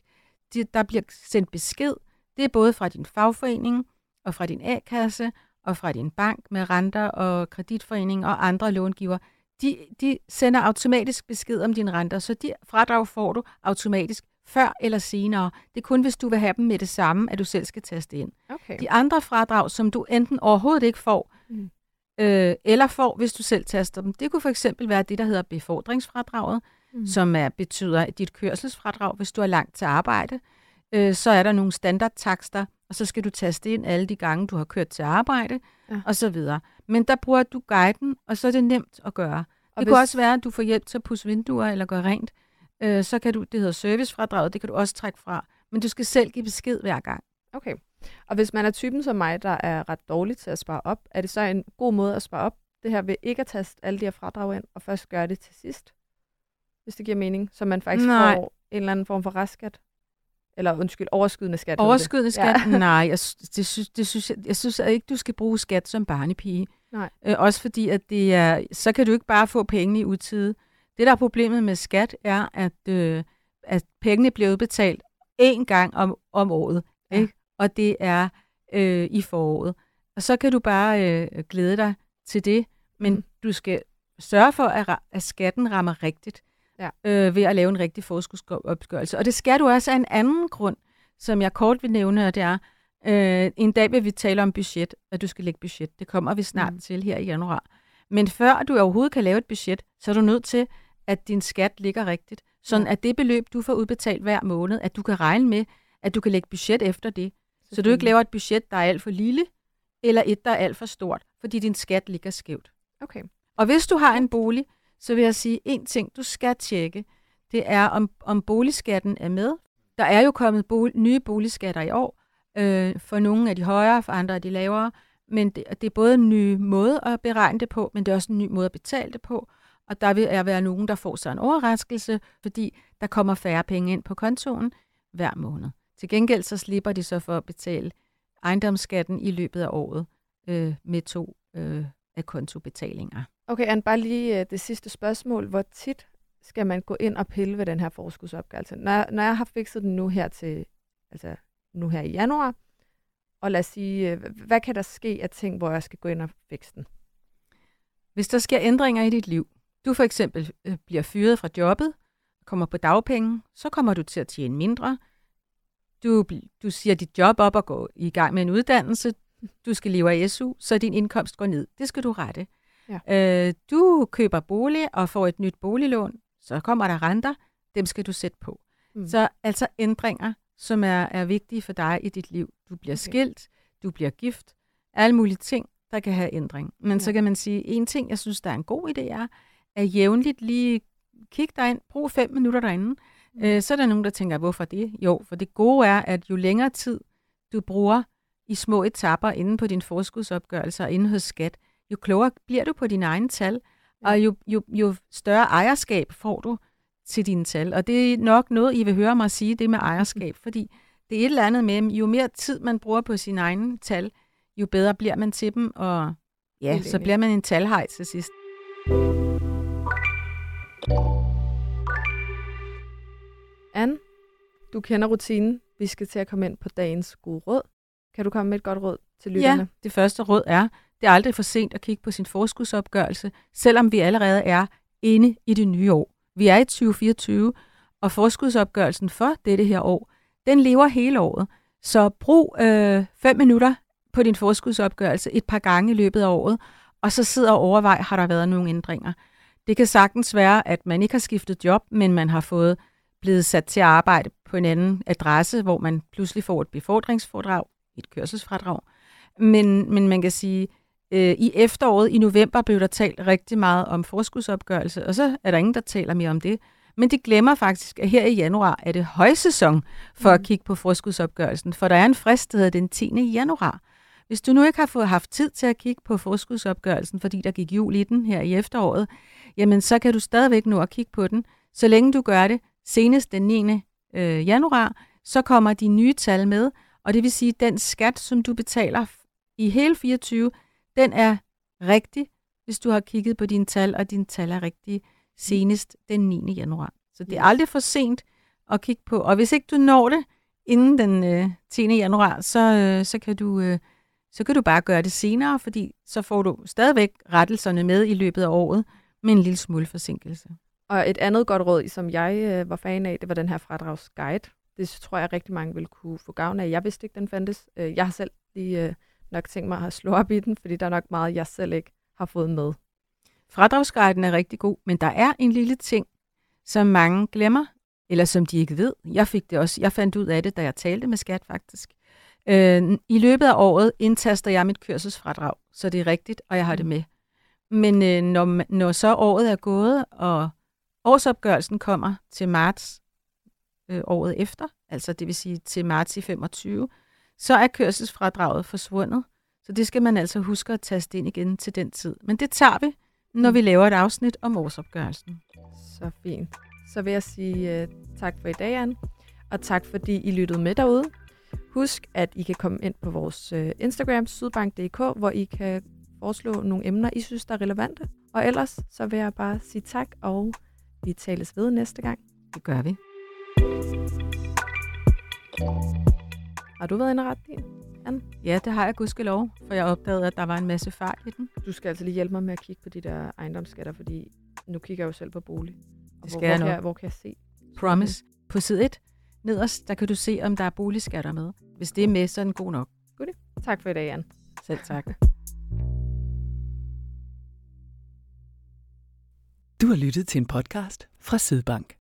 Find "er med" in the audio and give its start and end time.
119.19-119.53, 392.03-392.27